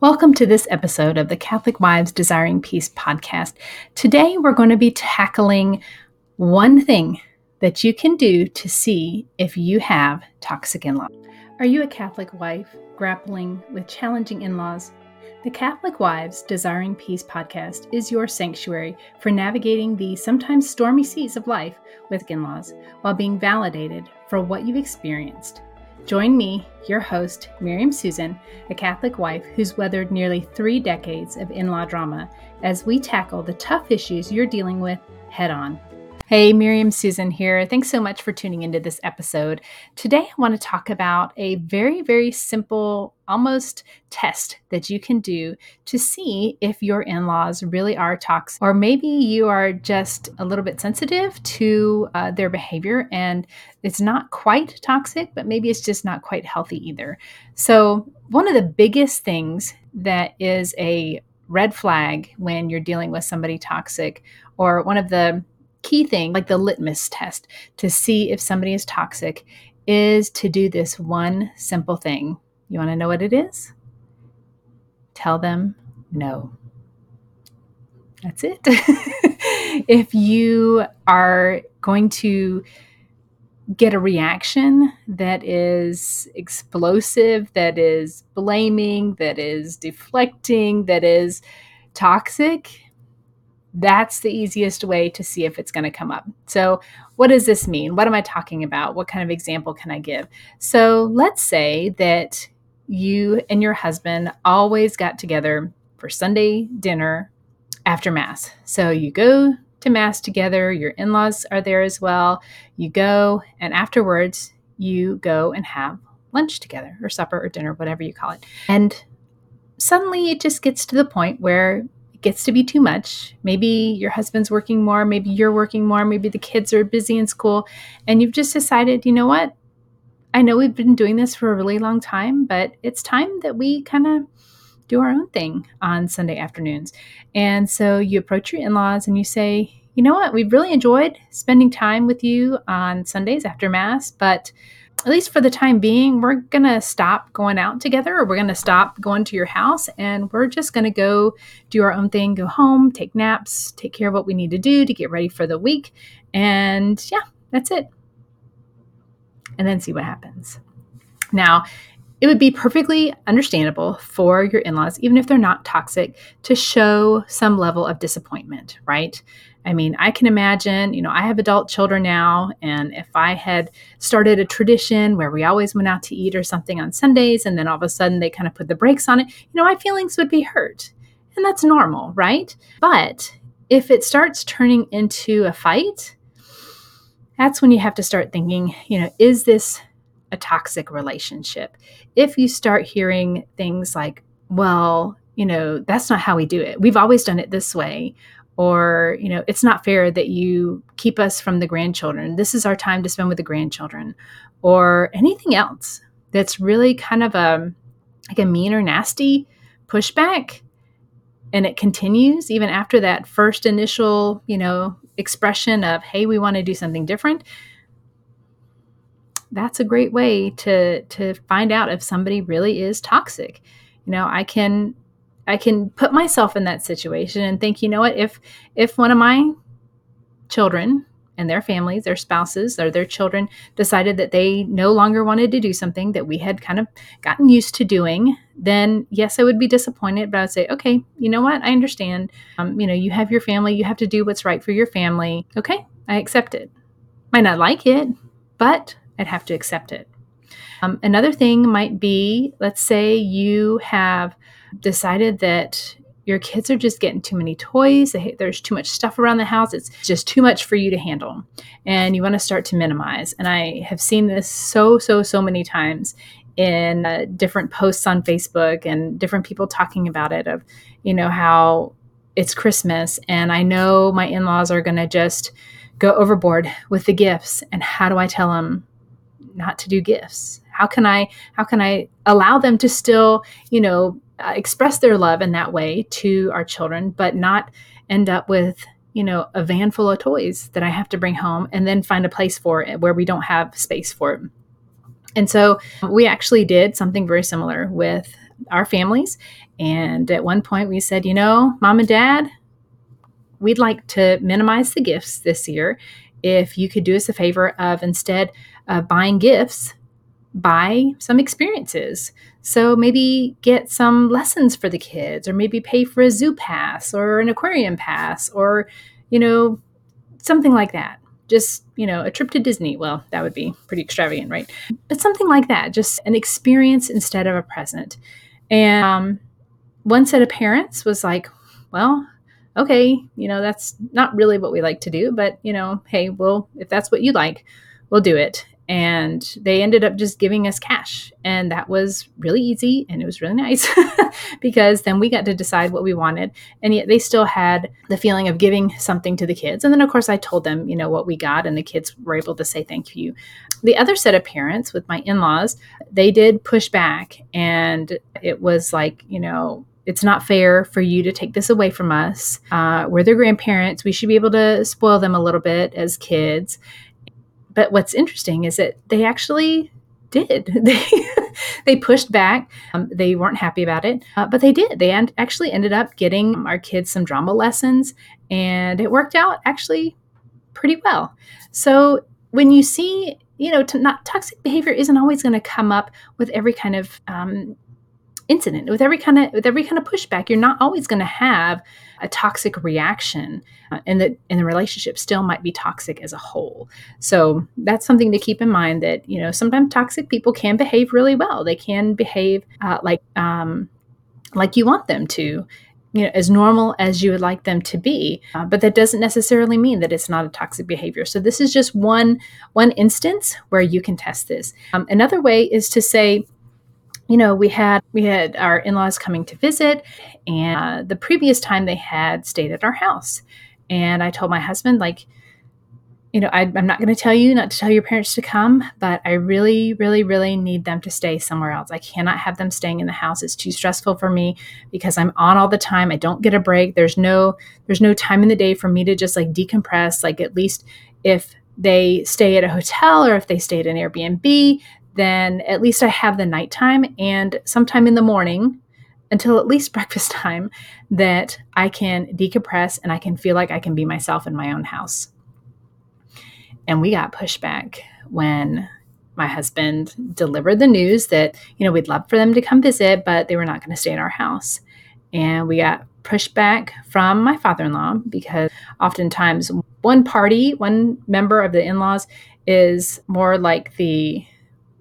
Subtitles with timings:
[0.00, 3.54] Welcome to this episode of the Catholic Wives Desiring Peace podcast.
[3.96, 5.82] Today we're going to be tackling
[6.36, 7.20] one thing
[7.58, 11.10] that you can do to see if you have toxic in laws.
[11.58, 14.92] Are you a Catholic wife grappling with challenging in laws?
[15.42, 21.36] The Catholic Wives Desiring Peace podcast is your sanctuary for navigating the sometimes stormy seas
[21.36, 21.74] of life
[22.08, 25.62] with in laws while being validated for what you've experienced
[26.06, 28.38] Join me, your host, Miriam Susan,
[28.70, 32.30] a Catholic wife who's weathered nearly three decades of in law drama,
[32.62, 34.98] as we tackle the tough issues you're dealing with
[35.30, 35.78] head on.
[36.28, 37.64] Hey, Miriam Susan here.
[37.64, 39.62] Thanks so much for tuning into this episode.
[39.96, 45.20] Today, I want to talk about a very, very simple, almost test that you can
[45.20, 45.54] do
[45.86, 50.44] to see if your in laws really are toxic, or maybe you are just a
[50.44, 53.46] little bit sensitive to uh, their behavior and
[53.82, 57.16] it's not quite toxic, but maybe it's just not quite healthy either.
[57.54, 63.24] So, one of the biggest things that is a red flag when you're dealing with
[63.24, 64.22] somebody toxic,
[64.58, 65.42] or one of the
[65.88, 69.46] key thing, like the litmus test to see if somebody is toxic,
[69.86, 72.36] is to do this one simple thing.
[72.68, 73.72] You want to know what it is?
[75.14, 75.74] Tell them
[76.12, 76.52] no.
[78.22, 78.58] That's it.
[79.88, 82.62] if you are going to
[83.74, 91.40] get a reaction that is explosive, that is blaming, that is deflecting, that is
[91.94, 92.78] toxic,
[93.78, 96.26] that's the easiest way to see if it's going to come up.
[96.46, 96.80] So,
[97.16, 97.94] what does this mean?
[97.94, 98.94] What am I talking about?
[98.94, 100.26] What kind of example can I give?
[100.58, 102.48] So, let's say that
[102.88, 107.30] you and your husband always got together for Sunday dinner
[107.86, 108.50] after Mass.
[108.64, 112.42] So, you go to Mass together, your in laws are there as well.
[112.76, 115.98] You go, and afterwards, you go and have
[116.32, 118.44] lunch together, or supper, or dinner, whatever you call it.
[118.66, 119.04] And
[119.78, 121.84] suddenly it just gets to the point where
[122.20, 123.36] gets to be too much.
[123.42, 127.26] Maybe your husband's working more, maybe you're working more, maybe the kids are busy in
[127.26, 127.66] school,
[128.06, 129.54] and you've just decided, you know what?
[130.34, 133.56] I know we've been doing this for a really long time, but it's time that
[133.56, 134.22] we kind of
[134.88, 136.92] do our own thing on Sunday afternoons.
[137.34, 140.32] And so you approach your in laws and you say, you know what?
[140.32, 144.52] We've really enjoyed spending time with you on Sundays after Mass, but
[145.00, 148.36] at least for the time being, we're going to stop going out together or we're
[148.36, 151.34] going to stop going to your house and we're just going to go
[151.70, 154.58] do our own thing, go home, take naps, take care of what we need to
[154.58, 155.92] do to get ready for the week.
[156.34, 157.20] And yeah,
[157.50, 157.88] that's it.
[159.56, 160.58] And then see what happens.
[161.32, 161.64] Now,
[162.20, 166.54] it would be perfectly understandable for your in laws, even if they're not toxic, to
[166.56, 169.22] show some level of disappointment, right?
[169.68, 173.34] I mean, I can imagine, you know, I have adult children now, and if I
[173.34, 177.44] had started a tradition where we always went out to eat or something on Sundays,
[177.44, 179.50] and then all of a sudden they kind of put the brakes on it, you
[179.52, 180.90] know, my feelings would be hurt.
[181.36, 182.56] And that's normal, right?
[182.80, 183.36] But
[183.68, 186.16] if it starts turning into a fight,
[187.36, 189.82] that's when you have to start thinking, you know, is this
[190.32, 191.76] a toxic relationship?
[192.16, 196.80] If you start hearing things like, well, you know, that's not how we do it.
[196.80, 198.14] We've always done it this way
[198.58, 202.36] or you know it's not fair that you keep us from the grandchildren.
[202.36, 204.14] This is our time to spend with the grandchildren.
[204.60, 206.00] Or anything else
[206.32, 207.72] that's really kind of a
[208.28, 209.46] like a mean or nasty
[209.86, 210.60] pushback.
[211.52, 216.56] And it continues even after that first initial you know expression of hey we want
[216.56, 217.44] to do something different.
[219.52, 223.62] That's a great way to to find out if somebody really is toxic.
[224.04, 224.94] You know i can
[225.48, 228.38] I can put myself in that situation and think, you know what, if
[228.76, 229.52] if one of my
[230.48, 231.06] children
[231.38, 235.60] and their families, their spouses, or their children decided that they no longer wanted to
[235.60, 236.86] do something that we had kind of
[237.22, 240.30] gotten used to doing, then yes, I would be disappointed.
[240.30, 241.62] But I would say, okay, you know what?
[241.62, 242.30] I understand.
[242.58, 244.86] Um, you know, you have your family, you have to do what's right for your
[244.86, 245.46] family.
[245.56, 246.70] Okay, I accept it.
[247.32, 248.08] Might not like it,
[248.58, 250.08] but I'd have to accept it.
[250.82, 254.36] Um, another thing might be let's say you have
[254.80, 258.14] decided that your kids are just getting too many toys.
[258.38, 259.72] There's too much stuff around the house.
[259.72, 261.42] It's just too much for you to handle.
[261.86, 263.32] And you want to start to minimize.
[263.38, 266.14] And I have seen this so, so, so many times
[266.58, 270.62] in uh, different posts on Facebook and different people talking about it of,
[271.02, 271.94] you know, how
[272.36, 275.50] it's Christmas and I know my in laws are going to just
[275.98, 277.62] go overboard with the gifts.
[277.72, 278.86] And how do I tell them
[279.54, 280.60] not to do gifts?
[280.70, 285.18] How can I, how can I allow them to still, you know, uh, express their
[285.18, 287.70] love in that way to our children, but not
[288.08, 291.34] end up with you know a van full of toys that I have to bring
[291.34, 294.40] home and then find a place for it where we don't have space for it.
[295.36, 298.34] And so we actually did something very similar with
[298.70, 299.38] our families.
[299.78, 302.50] And at one point, we said, you know, mom and dad,
[303.60, 305.98] we'd like to minimize the gifts this year.
[306.42, 308.50] If you could do us a favor of instead
[308.86, 309.94] of buying gifts,
[310.60, 312.32] buy some experiences.
[312.62, 317.14] So maybe get some lessons for the kids, or maybe pay for a zoo pass
[317.14, 318.88] or an aquarium pass, or,
[319.30, 319.80] you know,
[320.42, 321.20] something like that.
[321.48, 322.96] Just, you know, a trip to Disney.
[322.96, 324.70] Well, that would be pretty extravagant, right?
[325.08, 328.18] But something like that, just an experience instead of a present.
[328.70, 329.40] And um,
[330.02, 331.48] one set of parents was like,
[331.90, 332.28] well,
[332.76, 336.28] okay, you know, that's not really what we like to do, but, you know, hey,
[336.28, 337.64] well, if that's what you like,
[338.10, 342.60] we'll do it and they ended up just giving us cash and that was really
[342.60, 343.86] easy and it was really nice
[344.60, 346.50] because then we got to decide what we wanted
[346.82, 350.00] and yet they still had the feeling of giving something to the kids and then
[350.00, 352.54] of course i told them you know what we got and the kids were able
[352.54, 353.34] to say thank you
[353.82, 355.76] the other set of parents with my in-laws
[356.10, 361.22] they did push back and it was like you know it's not fair for you
[361.22, 362.60] to take this away from us.
[362.70, 364.04] Uh, we're their grandparents.
[364.04, 366.78] We should be able to spoil them a little bit as kids.
[367.78, 369.92] But what's interesting is that they actually
[370.32, 370.68] did.
[370.84, 371.00] They
[371.86, 372.68] they pushed back.
[372.92, 374.98] Um, they weren't happy about it, uh, but they did.
[374.98, 378.14] They actually ended up getting our kids some drama lessons,
[378.50, 380.16] and it worked out actually
[380.74, 381.32] pretty well.
[381.70, 385.92] So when you see, you know, to not toxic behavior isn't always going to come
[385.92, 387.76] up with every kind of um,
[388.48, 388.88] incident.
[388.88, 391.82] With every kind of with every kind of pushback you're not always going to have
[392.20, 393.62] a toxic reaction
[393.92, 395.18] uh, and that and the relationship.
[395.18, 396.88] Still might be toxic as a whole.
[397.20, 401.12] So that's something to keep in mind that you know sometimes toxic people can behave
[401.12, 401.62] really well.
[401.62, 403.88] They can behave uh, like um,
[404.54, 405.66] like you want them to
[406.12, 408.40] you know as normal as you would like them to be.
[408.54, 411.24] Uh, but that doesn't necessarily mean that it's not a toxic behavior.
[411.24, 412.40] So this is just one
[412.72, 414.72] one instance where you can test this.
[414.94, 416.46] Um, another way is to say
[417.28, 420.02] you know, we had we had our in-laws coming to visit,
[420.46, 423.42] and uh, the previous time they had stayed at our house,
[423.90, 425.26] and I told my husband like,
[426.32, 428.42] you know, I, I'm not going to tell you not to tell your parents to
[428.42, 431.90] come, but I really, really, really need them to stay somewhere else.
[431.90, 433.42] I cannot have them staying in the house.
[433.42, 434.56] It's too stressful for me
[434.90, 436.10] because I'm on all the time.
[436.10, 436.94] I don't get a break.
[436.94, 440.22] There's no there's no time in the day for me to just like decompress.
[440.22, 440.84] Like at least
[441.24, 444.80] if they stay at a hotel or if they stay at an Airbnb,
[445.18, 448.80] then at least I have the nighttime and sometime in the morning
[449.30, 450.70] until at least breakfast time
[451.10, 454.72] that I can decompress and I can feel like I can be myself in my
[454.72, 455.28] own house.
[456.86, 458.00] And we got pushback
[458.30, 458.88] when
[459.36, 463.24] my husband delivered the news that, you know, we'd love for them to come visit,
[463.24, 464.80] but they were not going to stay in our house.
[465.32, 468.70] And we got pushback from my father in law because
[469.00, 469.70] oftentimes
[470.00, 472.26] one party, one member of the in laws,
[472.66, 474.44] is more like the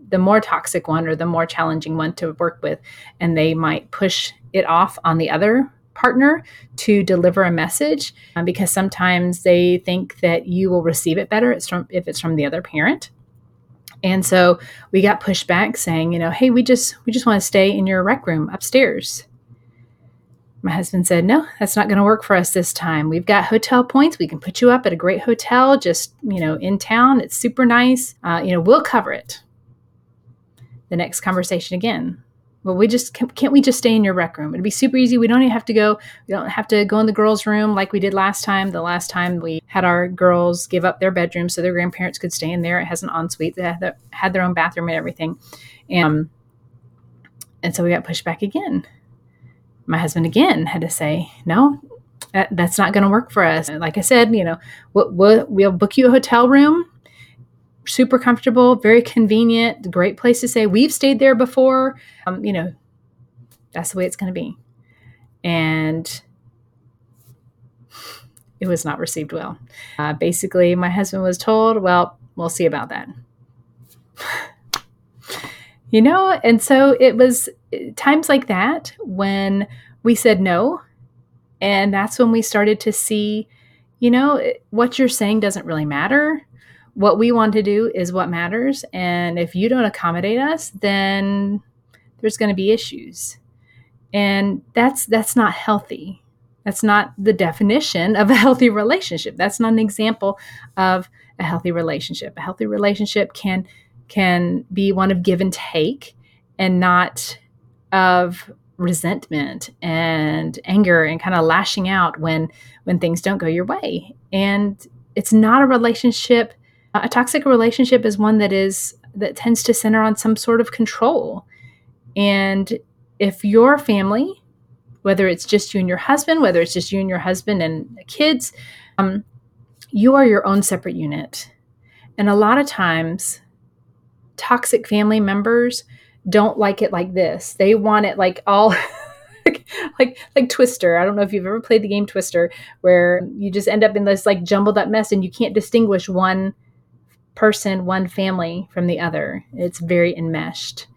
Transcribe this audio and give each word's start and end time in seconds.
the 0.09 0.18
more 0.18 0.39
toxic 0.39 0.88
one 0.88 1.07
or 1.07 1.15
the 1.15 1.25
more 1.25 1.45
challenging 1.45 1.98
one 1.98 2.13
to 2.13 2.33
work 2.33 2.59
with 2.62 2.80
and 3.19 3.38
they 3.38 3.54
might 3.54 3.89
push 3.92 4.31
it 4.54 4.65
off 4.65 4.98
on 5.04 5.18
the 5.18 5.30
other 5.30 5.71
partner 5.94 6.44
to 6.77 7.04
deliver 7.04 7.44
a 7.44 7.51
message 7.51 8.13
um, 8.36 8.45
because 8.45 8.71
sometimes 8.71 9.44
they 9.44 9.80
think 9.80 10.19
that 10.21 10.48
you 10.48 10.69
will 10.69 10.83
receive 10.83 11.18
it 11.18 11.30
better 11.30 11.51
if 11.51 12.07
it's 12.07 12.19
from 12.19 12.36
the 12.36 12.45
other 12.45 12.62
parent. 12.62 13.09
And 14.04 14.24
so 14.24 14.59
we 14.92 15.01
got 15.01 15.21
pushback 15.21 15.75
saying 15.75 16.13
you 16.13 16.19
know 16.19 16.30
hey 16.30 16.51
we 16.51 16.62
just 16.62 16.95
we 17.06 17.12
just 17.12 17.25
want 17.25 17.42
to 17.42 17.45
stay 17.45 17.75
in 17.75 17.88
your 17.88 18.04
rec 18.04 18.27
room 18.27 18.50
upstairs. 18.54 19.25
My 20.62 20.71
husband 20.71 21.07
said 21.07 21.25
no 21.25 21.48
that's 21.59 21.75
not 21.75 21.88
going 21.88 21.98
to 21.98 22.04
work 22.04 22.24
for 22.24 22.36
us 22.36 22.51
this 22.51 22.71
time. 22.71 23.09
We've 23.09 23.25
got 23.25 23.45
hotel 23.45 23.83
points. 23.83 24.19
We 24.19 24.27
can 24.27 24.39
put 24.39 24.62
you 24.62 24.69
up 24.69 24.86
at 24.86 24.94
a 24.94 24.98
great 24.98 25.21
hotel 25.21 25.80
just 25.80 26.13
you 26.21 26.39
know 26.39 26.56
in 26.56 26.77
town. 26.77 27.21
It's 27.21 27.36
super 27.36 27.65
nice. 27.65 28.13
Uh, 28.24 28.44
you 28.45 28.51
know 28.51 28.62
we'll 28.62 28.83
cover 28.83 29.12
it 29.12 29.42
the 30.89 30.95
next 30.95 31.22
conversation 31.22 31.75
again. 31.75 32.24
Well, 32.63 32.75
we 32.75 32.88
just 32.88 33.13
can't 33.13 33.54
we 33.54 33.62
just 33.62 33.78
stay 33.78 33.95
in 33.95 34.04
your 34.04 34.13
rec 34.13 34.38
room? 34.38 34.54
It'd 34.54 34.63
be 34.63 34.69
super 34.69 34.98
easy. 34.98 35.18
We 35.18 35.28
don't 35.28 35.42
even 35.42 35.51
have 35.51 35.63
to 35.66 35.74
go. 35.74 36.00
We 36.28 36.33
don't 36.33 36.50
have 36.50 36.68
to 36.68 36.83
go 36.83 37.00
in 37.00 37.06
the 37.06 37.14
girls' 37.14 37.45
room 37.45 37.76
like 37.76 37.94
we 37.94 38.00
did 38.02 38.14
last 38.14 38.44
time. 38.44 38.71
The 38.71 38.81
last 38.81 39.09
time 39.09 39.40
we 39.40 39.61
had 39.68 39.85
our 39.85 40.09
girls 40.09 40.68
give 40.68 40.83
up 40.83 41.00
their 41.00 41.11
bedroom 41.11 41.47
so 41.47 41.61
their 41.61 41.71
grandparents 41.71 42.19
could 42.19 42.33
stay 42.33 42.52
in 42.52 42.64
there. 42.64 42.81
It 42.81 42.85
has 42.85 43.04
an 43.04 43.09
ensuite. 43.09 43.56
They 43.56 43.73
had, 44.11 44.33
their 44.33 44.42
own 44.42 44.54
bathroom 44.54 44.90
and 44.90 44.97
everything, 44.97 45.40
and 45.90 46.06
um, 46.06 46.30
and 47.64 47.73
so 47.73 47.83
we 47.83 47.90
got 47.90 48.04
pushed 48.04 48.26
back 48.26 48.42
again. 48.42 48.85
My 49.85 49.97
husband 49.97 50.26
again 50.26 50.66
had 50.66 50.81
to 50.81 50.90
say, 50.90 51.31
"No, 51.45 51.80
that, 52.33 52.50
that's 52.52 52.78
not 52.78 52.92
going 52.92 53.04
to 53.04 53.09
work 53.09 53.31
for 53.31 53.45
us." 53.45 53.69
Like 53.69 53.97
I 53.97 54.02
said, 54.02 54.35
you 54.35 54.44
know, 54.44 54.57
we'll, 54.94 55.11
we'll, 55.11 55.45
we'll 55.47 55.71
book 55.71 55.95
you 55.95 56.07
a 56.07 56.11
hotel 56.11 56.50
room 56.50 56.85
super 57.87 58.19
comfortable, 58.19 58.75
very 58.75 59.01
convenient, 59.01 59.89
great 59.91 60.17
place 60.17 60.41
to 60.41 60.47
stay. 60.47 60.67
We've 60.67 60.94
stayed 60.94 61.19
there 61.19 61.35
before. 61.35 61.99
Um, 62.25 62.44
you 62.44 62.53
know, 62.53 62.73
that's 63.71 63.91
the 63.91 63.97
way 63.97 64.06
it's 64.06 64.15
going 64.15 64.33
to 64.33 64.39
be. 64.39 64.57
And 65.44 66.21
it 68.59 68.67
was 68.67 68.83
not 68.83 68.99
received 68.99 69.31
well. 69.31 69.57
Uh, 69.97 70.13
basically, 70.13 70.75
my 70.75 70.89
husband 70.89 71.23
was 71.23 71.37
told, 71.37 71.81
well, 71.81 72.17
we'll 72.35 72.49
see 72.49 72.65
about 72.65 72.89
that. 72.89 73.07
you 75.91 76.01
know, 76.01 76.31
and 76.44 76.61
so 76.61 76.95
it 76.99 77.15
was 77.15 77.49
times 77.95 78.29
like 78.29 78.47
that 78.47 78.94
when 78.99 79.67
we 80.03 80.15
said 80.15 80.41
no. 80.41 80.81
And 81.61 81.94
that's 81.94 82.19
when 82.19 82.31
we 82.31 82.41
started 82.41 82.79
to 82.81 82.91
see, 82.91 83.47
you 83.99 84.11
know, 84.11 84.53
what 84.69 84.99
you're 84.99 85.07
saying 85.07 85.39
doesn't 85.39 85.65
really 85.65 85.85
matter 85.85 86.46
what 86.97 87.19
we 87.19 87.31
want 87.31 87.54
to 87.54 87.61
do 87.61 87.92
is 87.94 88.11
what 88.11 88.27
matters. 88.27 88.83
And 88.92 89.37
if 89.37 89.54
you 89.54 89.69
don't 89.69 89.85
accommodate 89.85 90.39
us, 90.39 90.71
then 90.71 91.61
there's 92.19 92.37
going 92.37 92.49
to 92.49 92.56
be 92.56 92.71
issues. 92.71 93.37
And 94.11 94.63
that's 94.73 95.06
that's 95.06 95.35
not 95.35 95.54
healthy. 95.54 96.23
That's 96.63 96.81
not 96.81 97.13
the 97.16 97.33
definition 97.33 98.16
of 98.16 98.31
a 98.31 98.35
healthy 98.35 98.71
relationship. 98.71 99.37
That's 99.37 99.59
not 99.59 99.73
an 99.73 99.80
example 99.80 100.39
of 100.75 101.07
a 101.37 101.44
healthy 101.44 101.71
relationship. 101.71 102.33
A 102.35 102.42
healthy 102.42 102.66
relationship 102.66 103.33
can 103.33 103.68
can 104.07 104.66
be 104.73 104.92
one 104.92 105.11
of 105.11 105.21
give 105.21 105.39
and 105.39 105.54
take 105.54 106.16
and 106.57 106.80
not 106.80 107.37
of 107.92 108.51
resentment 108.77 109.69
and 109.83 110.57
anger 110.66 111.04
and 111.04 111.21
kind 111.21 111.35
of 111.35 111.45
lashing 111.45 111.87
out 111.87 112.19
when 112.19 112.49
when 112.85 112.97
things 112.97 113.21
don't 113.21 113.37
go 113.37 113.45
your 113.45 113.66
way. 113.66 114.16
And 114.33 114.83
it's 115.13 115.31
not 115.31 115.61
a 115.61 115.68
relationship 115.68 116.56
a 117.04 117.09
toxic 117.09 117.45
relationship 117.45 118.06
is 118.06 118.18
one 118.18 118.37
that 118.39 118.54
is 118.54 118.95
that 119.16 119.35
tends 119.35 119.63
to 119.63 119.73
center 119.73 120.01
on 120.01 120.16
some 120.16 120.35
sort 120.35 120.61
of 120.61 120.71
control 120.71 121.45
and 122.18 122.80
if 123.19 123.45
your 123.45 123.77
family, 123.77 124.44
whether 125.04 125.27
it's 125.27 125.45
just 125.45 125.73
you 125.73 125.80
and 125.80 125.87
your 125.87 125.97
husband, 125.97 126.42
whether 126.42 126.61
it's 126.61 126.73
just 126.73 126.92
you 126.92 126.99
and 126.99 127.09
your 127.09 127.19
husband 127.19 127.61
and 127.61 127.87
kids, 128.07 128.51
um, 128.97 129.23
you 129.92 130.16
are 130.16 130.25
your 130.25 130.45
own 130.45 130.63
separate 130.63 130.95
unit. 130.95 131.51
And 132.18 132.27
a 132.27 132.35
lot 132.35 132.57
of 132.57 132.66
times, 132.66 133.42
toxic 134.35 134.87
family 134.87 135.19
members 135.19 135.83
don't 136.27 136.57
like 136.57 136.81
it 136.81 136.92
like 136.92 137.13
this. 137.13 137.54
They 137.54 137.75
want 137.75 138.07
it 138.07 138.18
like 138.18 138.42
all 138.47 138.69
like 139.99 140.18
like 140.35 140.49
Twister. 140.49 140.97
I 140.97 141.06
don't 141.06 141.16
know 141.16 141.21
if 141.21 141.33
you've 141.33 141.45
ever 141.45 141.61
played 141.61 141.83
the 141.83 141.87
game 141.87 142.07
Twister 142.07 142.51
where 142.81 143.27
you 143.35 143.51
just 143.51 143.68
end 143.68 143.83
up 143.83 143.95
in 143.95 144.06
this 144.06 144.25
like 144.25 144.44
jumbled 144.44 144.77
up 144.77 144.89
mess 144.89 145.11
and 145.11 145.23
you 145.23 145.31
can't 145.31 145.54
distinguish 145.54 146.09
one 146.09 146.56
person, 147.37 147.85
one 147.85 148.07
family 148.07 148.67
from 148.73 148.87
the 148.87 148.99
other. 148.99 149.45
It's 149.53 149.79
very 149.79 150.17
enmeshed. 150.17 150.87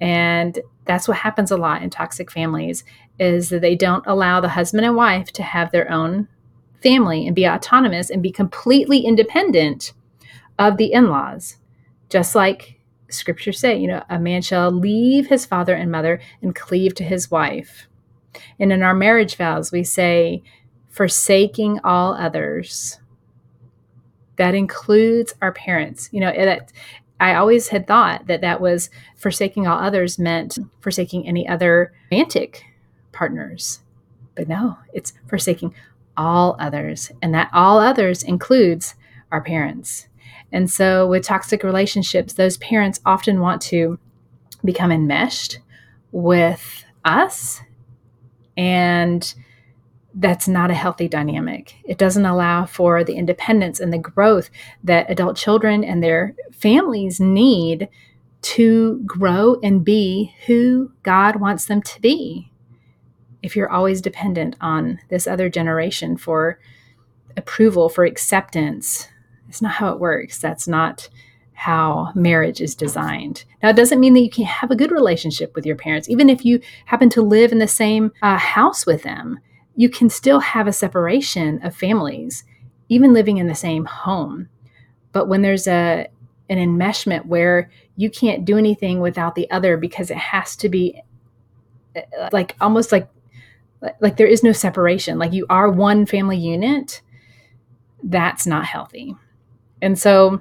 And 0.00 0.58
that's 0.86 1.06
what 1.06 1.18
happens 1.18 1.50
a 1.50 1.58
lot 1.58 1.82
in 1.82 1.90
toxic 1.90 2.32
families 2.32 2.84
is 3.18 3.50
that 3.50 3.60
they 3.60 3.76
don't 3.76 4.04
allow 4.06 4.40
the 4.40 4.48
husband 4.48 4.86
and 4.86 4.96
wife 4.96 5.30
to 5.32 5.42
have 5.42 5.70
their 5.70 5.90
own 5.90 6.26
family 6.82 7.26
and 7.26 7.36
be 7.36 7.46
autonomous 7.46 8.08
and 8.08 8.22
be 8.22 8.32
completely 8.32 9.00
independent 9.00 9.92
of 10.58 10.78
the 10.78 10.90
in-laws. 10.90 11.58
Just 12.08 12.34
like 12.34 12.80
scriptures 13.10 13.60
say, 13.60 13.76
you 13.76 13.86
know, 13.86 14.02
a 14.08 14.18
man 14.18 14.40
shall 14.40 14.72
leave 14.72 15.26
his 15.26 15.44
father 15.44 15.74
and 15.74 15.92
mother 15.92 16.18
and 16.40 16.54
cleave 16.54 16.94
to 16.94 17.04
his 17.04 17.30
wife. 17.30 17.88
And 18.58 18.72
in 18.72 18.82
our 18.82 18.94
marriage 18.94 19.36
vows, 19.36 19.70
we 19.70 19.84
say, 19.84 20.42
forsaking 20.88 21.80
all 21.84 22.14
others. 22.14 22.98
That 24.36 24.54
includes 24.54 25.34
our 25.40 25.52
parents. 25.52 26.08
You 26.12 26.20
know, 26.20 26.32
that 26.32 26.72
I 27.20 27.34
always 27.34 27.68
had 27.68 27.86
thought 27.86 28.26
that 28.26 28.40
that 28.40 28.60
was 28.60 28.90
forsaking 29.16 29.66
all 29.66 29.78
others 29.78 30.18
meant 30.18 30.58
forsaking 30.80 31.26
any 31.26 31.48
other 31.48 31.92
romantic 32.10 32.64
partners. 33.12 33.80
But 34.34 34.48
no, 34.48 34.78
it's 34.92 35.12
forsaking 35.28 35.74
all 36.16 36.56
others. 36.58 37.12
And 37.22 37.34
that 37.34 37.50
all 37.52 37.78
others 37.78 38.22
includes 38.22 38.94
our 39.30 39.40
parents. 39.40 40.08
And 40.52 40.70
so, 40.70 41.06
with 41.06 41.24
toxic 41.24 41.64
relationships, 41.64 42.34
those 42.34 42.56
parents 42.58 43.00
often 43.04 43.40
want 43.40 43.60
to 43.62 43.98
become 44.64 44.92
enmeshed 44.92 45.58
with 46.12 46.84
us. 47.04 47.60
And 48.56 49.34
that's 50.14 50.46
not 50.46 50.70
a 50.70 50.74
healthy 50.74 51.08
dynamic. 51.08 51.74
It 51.84 51.98
doesn't 51.98 52.24
allow 52.24 52.66
for 52.66 53.02
the 53.02 53.16
independence 53.16 53.80
and 53.80 53.92
the 53.92 53.98
growth 53.98 54.48
that 54.84 55.10
adult 55.10 55.36
children 55.36 55.82
and 55.82 56.02
their 56.02 56.36
families 56.52 57.18
need 57.18 57.88
to 58.42 59.02
grow 59.06 59.58
and 59.62 59.84
be 59.84 60.34
who 60.46 60.92
God 61.02 61.36
wants 61.36 61.64
them 61.64 61.82
to 61.82 62.00
be. 62.00 62.50
If 63.42 63.56
you're 63.56 63.70
always 63.70 64.00
dependent 64.00 64.56
on 64.60 65.00
this 65.08 65.26
other 65.26 65.48
generation 65.48 66.16
for 66.16 66.60
approval, 67.36 67.88
for 67.88 68.04
acceptance, 68.04 69.08
it's 69.48 69.62
not 69.62 69.72
how 69.72 69.92
it 69.92 70.00
works. 70.00 70.38
That's 70.38 70.68
not 70.68 71.08
how 71.54 72.12
marriage 72.14 72.60
is 72.60 72.74
designed. 72.74 73.44
Now, 73.62 73.70
it 73.70 73.76
doesn't 73.76 74.00
mean 74.00 74.14
that 74.14 74.20
you 74.20 74.30
can't 74.30 74.48
have 74.48 74.70
a 74.70 74.76
good 74.76 74.90
relationship 74.90 75.54
with 75.54 75.64
your 75.64 75.76
parents, 75.76 76.08
even 76.08 76.28
if 76.28 76.44
you 76.44 76.60
happen 76.86 77.08
to 77.10 77.22
live 77.22 77.52
in 77.52 77.58
the 77.58 77.68
same 77.68 78.12
uh, 78.22 78.36
house 78.36 78.86
with 78.86 79.02
them. 79.02 79.40
You 79.76 79.88
can 79.88 80.08
still 80.08 80.40
have 80.40 80.66
a 80.66 80.72
separation 80.72 81.64
of 81.64 81.74
families, 81.74 82.44
even 82.88 83.12
living 83.12 83.38
in 83.38 83.46
the 83.46 83.54
same 83.54 83.84
home. 83.84 84.48
But 85.12 85.28
when 85.28 85.42
there's 85.42 85.66
a 85.66 86.08
an 86.50 86.58
enmeshment 86.58 87.24
where 87.24 87.70
you 87.96 88.10
can't 88.10 88.44
do 88.44 88.58
anything 88.58 89.00
without 89.00 89.34
the 89.34 89.50
other 89.50 89.76
because 89.76 90.10
it 90.10 90.16
has 90.16 90.56
to 90.56 90.68
be 90.68 91.02
uh, 91.96 92.28
like 92.32 92.54
almost 92.60 92.92
like 92.92 93.08
like 94.00 94.16
there 94.16 94.26
is 94.26 94.42
no 94.42 94.52
separation, 94.52 95.18
like 95.18 95.32
you 95.32 95.46
are 95.50 95.70
one 95.70 96.06
family 96.06 96.38
unit, 96.38 97.02
that's 98.02 98.46
not 98.46 98.64
healthy. 98.64 99.14
And 99.82 99.98
so 99.98 100.40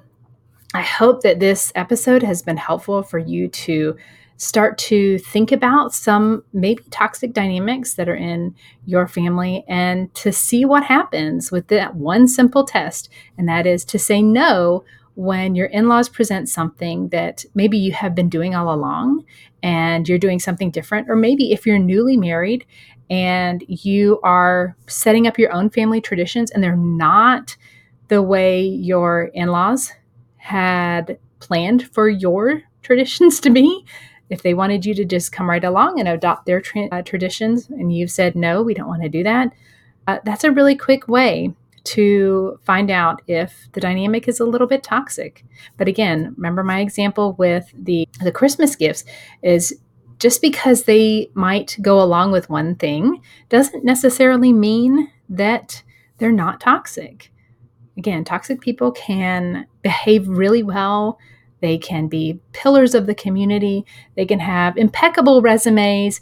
I 0.73 0.81
hope 0.81 1.21
that 1.21 1.39
this 1.39 1.71
episode 1.75 2.23
has 2.23 2.41
been 2.41 2.57
helpful 2.57 3.03
for 3.03 3.19
you 3.19 3.47
to 3.49 3.97
start 4.43 4.77
to 4.77 5.17
think 5.19 5.53
about 5.53 5.93
some 5.93 6.43
maybe 6.51 6.83
toxic 6.91 7.31
dynamics 7.31 7.93
that 7.93 8.09
are 8.09 8.15
in 8.15 8.53
your 8.85 9.07
family 9.07 9.63
and 9.69 10.13
to 10.15 10.33
see 10.33 10.65
what 10.65 10.83
happens 10.83 11.49
with 11.49 11.67
that 11.69 11.95
one 11.95 12.27
simple 12.27 12.65
test. 12.65 13.09
And 13.37 13.47
that 13.47 13.65
is 13.65 13.85
to 13.85 13.97
say 13.97 14.21
no 14.21 14.83
when 15.15 15.55
your 15.55 15.67
in 15.67 15.87
laws 15.87 16.09
present 16.09 16.49
something 16.49 17.07
that 17.09 17.45
maybe 17.53 17.77
you 17.77 17.93
have 17.93 18.15
been 18.15 18.27
doing 18.27 18.53
all 18.53 18.73
along 18.73 19.23
and 19.61 20.09
you're 20.09 20.17
doing 20.17 20.39
something 20.39 20.71
different. 20.71 21.09
Or 21.09 21.15
maybe 21.15 21.53
if 21.53 21.65
you're 21.65 21.79
newly 21.79 22.17
married 22.17 22.65
and 23.09 23.63
you 23.69 24.19
are 24.23 24.75
setting 24.87 25.25
up 25.25 25.39
your 25.39 25.53
own 25.53 25.69
family 25.69 26.01
traditions 26.01 26.51
and 26.51 26.61
they're 26.61 26.75
not 26.75 27.55
the 28.09 28.21
way 28.21 28.61
your 28.61 29.31
in 29.33 29.49
laws 29.49 29.93
had 30.35 31.17
planned 31.39 31.89
for 31.93 32.09
your 32.09 32.61
traditions 32.81 33.39
to 33.39 33.49
be. 33.49 33.85
If 34.29 34.41
they 34.41 34.53
wanted 34.53 34.85
you 34.85 34.93
to 34.95 35.05
just 35.05 35.31
come 35.31 35.49
right 35.49 35.63
along 35.63 35.99
and 35.99 36.07
adopt 36.07 36.45
their 36.45 36.61
tra- 36.61 36.87
uh, 36.91 37.01
traditions, 37.01 37.69
and 37.69 37.95
you've 37.95 38.11
said, 38.11 38.35
no, 38.35 38.61
we 38.61 38.73
don't 38.73 38.87
want 38.87 39.03
to 39.03 39.09
do 39.09 39.23
that, 39.23 39.53
uh, 40.07 40.19
that's 40.25 40.43
a 40.43 40.51
really 40.51 40.75
quick 40.75 41.07
way 41.07 41.53
to 41.85 42.59
find 42.63 42.89
out 42.89 43.21
if 43.27 43.67
the 43.73 43.81
dynamic 43.81 44.27
is 44.27 44.39
a 44.39 44.45
little 44.45 44.67
bit 44.67 44.83
toxic. 44.83 45.45
But 45.77 45.87
again, 45.87 46.33
remember 46.37 46.63
my 46.63 46.79
example 46.79 47.33
with 47.33 47.71
the, 47.77 48.07
the 48.21 48.31
Christmas 48.31 48.75
gifts 48.75 49.03
is 49.41 49.77
just 50.19 50.41
because 50.41 50.83
they 50.83 51.29
might 51.33 51.77
go 51.81 52.01
along 52.01 52.31
with 52.31 52.49
one 52.49 52.75
thing 52.75 53.21
doesn't 53.49 53.83
necessarily 53.83 54.53
mean 54.53 55.11
that 55.27 55.83
they're 56.17 56.31
not 56.31 56.61
toxic 56.61 57.33
again, 57.97 58.23
toxic 58.23 58.61
people 58.61 58.91
can 58.91 59.65
behave 59.81 60.27
really 60.27 60.63
well. 60.63 61.19
They 61.63 61.77
can 61.77 62.09
be 62.09 62.41
pillars 62.51 62.93
of 62.93 63.05
the 63.05 63.15
community. 63.15 63.85
They 64.15 64.25
can 64.25 64.39
have 64.39 64.75
impeccable 64.75 65.41
resumes 65.41 66.19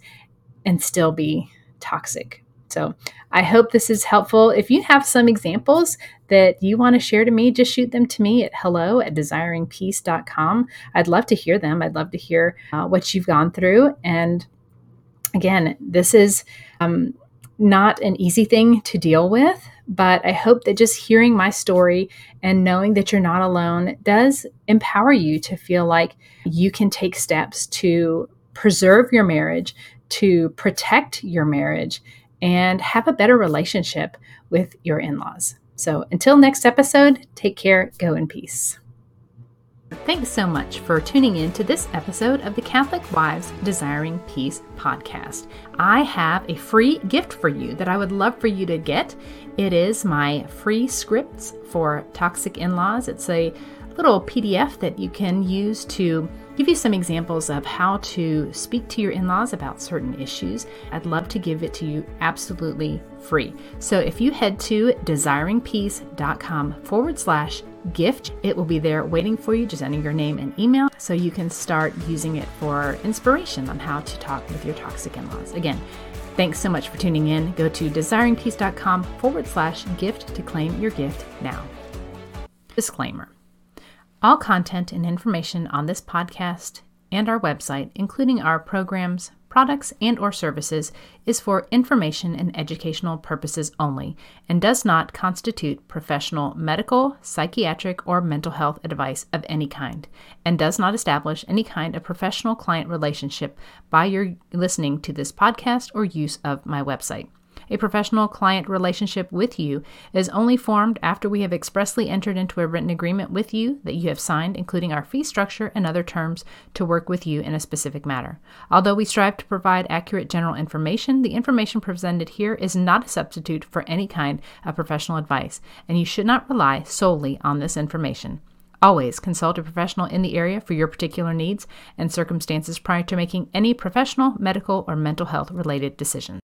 and 0.68 0.80
still 0.84 1.12
be 1.12 1.50
toxic. 1.80 2.44
So 2.70 2.94
I 3.32 3.42
hope 3.42 3.72
this 3.72 3.90
is 3.90 4.04
helpful. 4.04 4.52
If 4.52 4.70
you 4.70 4.84
have 4.84 5.04
some 5.04 5.28
examples 5.28 5.98
that 6.28 6.62
you 6.62 6.78
want 6.78 6.94
to 6.94 7.00
share 7.00 7.26
to 7.26 7.32
me, 7.32 7.50
just 7.50 7.74
shoot 7.74 7.92
them 7.92 8.06
to 8.06 8.22
me 8.22 8.44
at 8.44 8.52
hello 8.54 9.00
at 9.00 9.16
desiringpeace.com. 9.16 10.68
I'd 10.94 11.08
love 11.08 11.26
to 11.26 11.36
hear 11.36 11.58
them. 11.58 11.82
I'd 11.82 11.96
love 11.96 12.12
to 12.12 12.20
hear 12.20 12.56
uh, 12.72 12.86
what 12.86 13.16
you've 13.16 13.26
gone 13.26 13.50
through. 13.50 13.96
And 14.04 14.46
again, 15.34 15.76
this 15.80 16.14
is 16.14 16.44
um, 16.80 17.16
not 17.58 18.00
an 18.02 18.16
easy 18.22 18.46
thing 18.46 18.82
to 18.82 19.00
deal 19.00 19.28
with, 19.28 19.68
but 19.92 20.26
I 20.26 20.32
hope 20.32 20.64
that 20.64 20.78
just 20.78 20.96
hearing 20.96 21.36
my 21.36 21.50
story 21.50 22.10
and 22.42 22.64
knowing 22.64 22.94
that 22.94 23.12
you're 23.12 23.20
not 23.20 23.42
alone 23.42 23.98
does 24.04 24.46
empower 24.68 25.12
you 25.12 25.38
to 25.42 25.58
feel 25.58 25.86
like 25.86 26.16
you 26.46 26.72
can 26.72 26.90
take 26.90 27.16
steps 27.16 27.68
to 27.68 28.30
preserve 28.54 29.12
your 29.12 29.26
marriage, 29.26 29.76
to 30.10 30.50
protect 30.52 31.26
your 31.26 31.44
marriage, 31.44 32.02
and 32.42 32.80
have 32.80 33.08
a 33.08 33.14
better 33.14 33.38
relationship 33.38 34.16
with 34.50 34.76
your 34.84 34.98
in 34.98 35.20
laws. 35.20 35.56
So 35.76 36.06
until 36.10 36.38
next 36.38 36.66
episode, 36.66 37.28
take 37.36 37.58
care, 37.58 37.92
go 37.98 38.14
in 38.14 38.28
peace. 38.28 38.80
Thanks 39.92 40.30
so 40.30 40.48
much 40.48 40.80
for 40.80 41.02
tuning 41.02 41.36
in 41.36 41.52
to 41.52 41.66
this 41.66 41.90
episode 41.92 42.40
of 42.42 42.56
the 42.56 42.62
Catholic 42.62 43.12
Wives 43.12 43.52
Desiring 43.64 44.20
Peace 44.20 44.62
podcast. 44.78 45.48
I 45.78 46.02
have 46.04 46.50
a 46.50 46.56
free 46.56 47.00
gift 47.00 47.34
for 47.34 47.50
you 47.50 47.76
that 47.76 47.90
I 47.90 47.98
would 47.98 48.14
love 48.14 48.38
for 48.40 48.48
you 48.48 48.66
to 48.68 48.78
get. 48.78 49.14
It 49.58 49.74
is 49.74 50.06
my 50.06 50.44
free 50.48 50.88
scripts 50.88 51.54
for 51.68 52.06
toxic 52.14 52.58
in 52.58 52.78
laws. 52.78 53.10
It's 53.10 53.30
a 53.30 53.54
little 53.98 54.22
PDF 54.22 54.80
that 54.80 54.98
you 54.98 55.10
can 55.10 55.44
use 55.44 55.84
to 55.86 56.28
give 56.56 56.70
you 56.70 56.76
some 56.76 56.94
examples 56.94 57.50
of 57.50 57.66
how 57.66 57.98
to 57.98 58.52
speak 58.54 58.88
to 58.90 59.02
your 59.02 59.12
in 59.12 59.28
laws 59.28 59.52
about 59.52 59.82
certain 59.82 60.20
issues. 60.22 60.68
I'd 60.94 61.06
love 61.06 61.28
to 61.30 61.40
give 61.40 61.64
it 61.64 61.74
to 61.76 61.86
you 61.86 62.06
absolutely 62.22 63.02
free. 63.20 63.54
So 63.80 64.00
if 64.00 64.22
you 64.22 64.32
head 64.32 64.58
to 64.62 64.94
desiringpeace.com 65.04 66.82
forward 66.84 67.20
slash 67.20 67.64
gift, 67.94 68.34
it 68.44 68.56
will 68.56 68.66
be 68.66 68.80
there 68.80 69.06
waiting 69.06 69.38
for 69.38 69.54
you. 69.56 69.66
Just 69.66 69.82
enter 69.82 70.00
your 70.00 70.14
name 70.14 70.38
and 70.38 70.58
email 70.60 70.90
so 70.98 71.14
you 71.14 71.32
can 71.32 71.50
start 71.50 71.94
using 72.08 72.38
it 72.38 72.48
for 72.60 72.98
inspiration 73.04 73.70
on 73.70 73.80
how 73.80 74.02
to 74.02 74.20
talk 74.20 74.48
with 74.50 74.64
your 74.66 74.76
toxic 74.76 75.18
in 75.18 75.30
laws. 75.30 75.54
Again, 75.54 75.80
Thanks 76.38 76.60
so 76.60 76.70
much 76.70 76.88
for 76.90 76.98
tuning 76.98 77.28
in. 77.28 77.52
Go 77.54 77.68
to 77.70 77.90
desiringpeace.com 77.90 79.04
forward 79.20 79.46
slash 79.46 79.86
gift 79.98 80.34
to 80.34 80.42
claim 80.42 80.80
your 80.82 80.92
gift 80.92 81.26
now. 81.42 81.64
Disclaimer 82.76 83.30
All 84.22 84.38
content 84.38 84.94
and 84.94 85.06
information 85.06 85.68
on 85.68 85.88
this 85.88 86.02
podcast 86.02 86.82
and 87.12 87.28
our 87.28 87.40
website, 87.40 87.92
including 87.96 88.42
our 88.42 88.60
programs, 88.60 89.32
products, 89.52 89.94
and 90.02 90.18
or 90.18 90.32
services 90.32 90.94
is 91.26 91.42
for 91.42 91.68
information 91.72 92.34
and 92.34 92.58
educational 92.58 93.18
purposes 93.18 93.74
only 93.78 94.16
and 94.48 94.62
does 94.62 94.86
not 94.86 95.12
constitute 95.12 95.86
professional 95.90 96.56
medical, 96.56 97.18
psychiatric, 97.22 98.08
or 98.08 98.22
mental 98.22 98.54
health 98.54 98.80
advice 98.84 99.26
of 99.34 99.46
any 99.50 99.68
kind 99.68 100.08
and 100.46 100.58
does 100.58 100.80
not 100.80 100.96
establish 100.96 101.44
any 101.50 101.64
kind 101.64 101.98
of 101.98 102.02
professional 102.02 102.56
client 102.56 102.88
relationship 102.88 103.60
by 103.90 104.06
your 104.06 104.34
listening 104.54 105.02
to 105.02 105.12
this 105.12 105.34
podcast 105.34 105.92
or 105.94 106.06
use 106.06 106.40
of 106.46 106.66
my 106.66 106.82
website. 106.82 107.28
A 107.72 107.78
professional 107.78 108.28
client 108.28 108.68
relationship 108.68 109.32
with 109.32 109.58
you 109.58 109.82
is 110.12 110.28
only 110.30 110.58
formed 110.58 111.00
after 111.02 111.30
we 111.30 111.40
have 111.40 111.54
expressly 111.54 112.10
entered 112.10 112.36
into 112.36 112.60
a 112.60 112.68
written 112.68 112.90
agreement 112.90 113.32
with 113.32 113.54
you 113.54 113.80
that 113.86 113.96
you 113.96 114.10
have 114.10 114.20
signed, 114.20 114.58
including 114.58 114.92
our 114.92 115.06
fee 115.06 115.24
structure 115.24 115.72
and 115.74 115.88
other 115.88 116.04
terms 116.04 116.44
to 116.74 116.84
work 116.84 117.08
with 117.08 117.26
you 117.26 117.40
in 117.40 117.54
a 117.54 117.62
specific 117.62 118.06
matter. 118.06 118.42
Although 118.70 118.96
we 118.96 119.06
strive 119.06 119.38
to 119.38 119.46
provide 119.46 119.88
accurate 119.90 120.30
general 120.30 120.54
information, 120.54 121.22
the 121.22 121.32
information 121.34 121.80
presented 121.80 122.28
here 122.28 122.56
is 122.56 122.76
not 122.76 123.06
a 123.06 123.10
substitute 123.10 123.64
for 123.64 123.84
any 123.88 124.06
kind 124.06 124.42
of 124.66 124.76
professional 124.76 125.18
advice, 125.18 125.62
and 125.88 125.98
you 125.98 126.04
should 126.04 126.26
not 126.26 126.50
rely 126.50 126.84
solely 126.84 127.40
on 127.42 127.60
this 127.60 127.78
information. 127.78 128.42
Always 128.84 129.20
consult 129.20 129.60
a 129.60 129.64
professional 129.64 130.08
in 130.08 130.24
the 130.24 130.36
area 130.36 130.60
for 130.60 130.74
your 130.74 130.88
particular 130.88 131.36
needs 131.36 131.68
and 132.00 132.12
circumstances 132.12 132.80
prior 132.80 133.04
to 133.04 133.16
making 133.16 133.48
any 133.54 133.76
professional, 133.76 134.34
medical, 134.40 134.84
or 134.88 134.96
mental 134.96 135.28
health 135.28 135.52
related 135.52 135.98
decisions. 135.98 136.40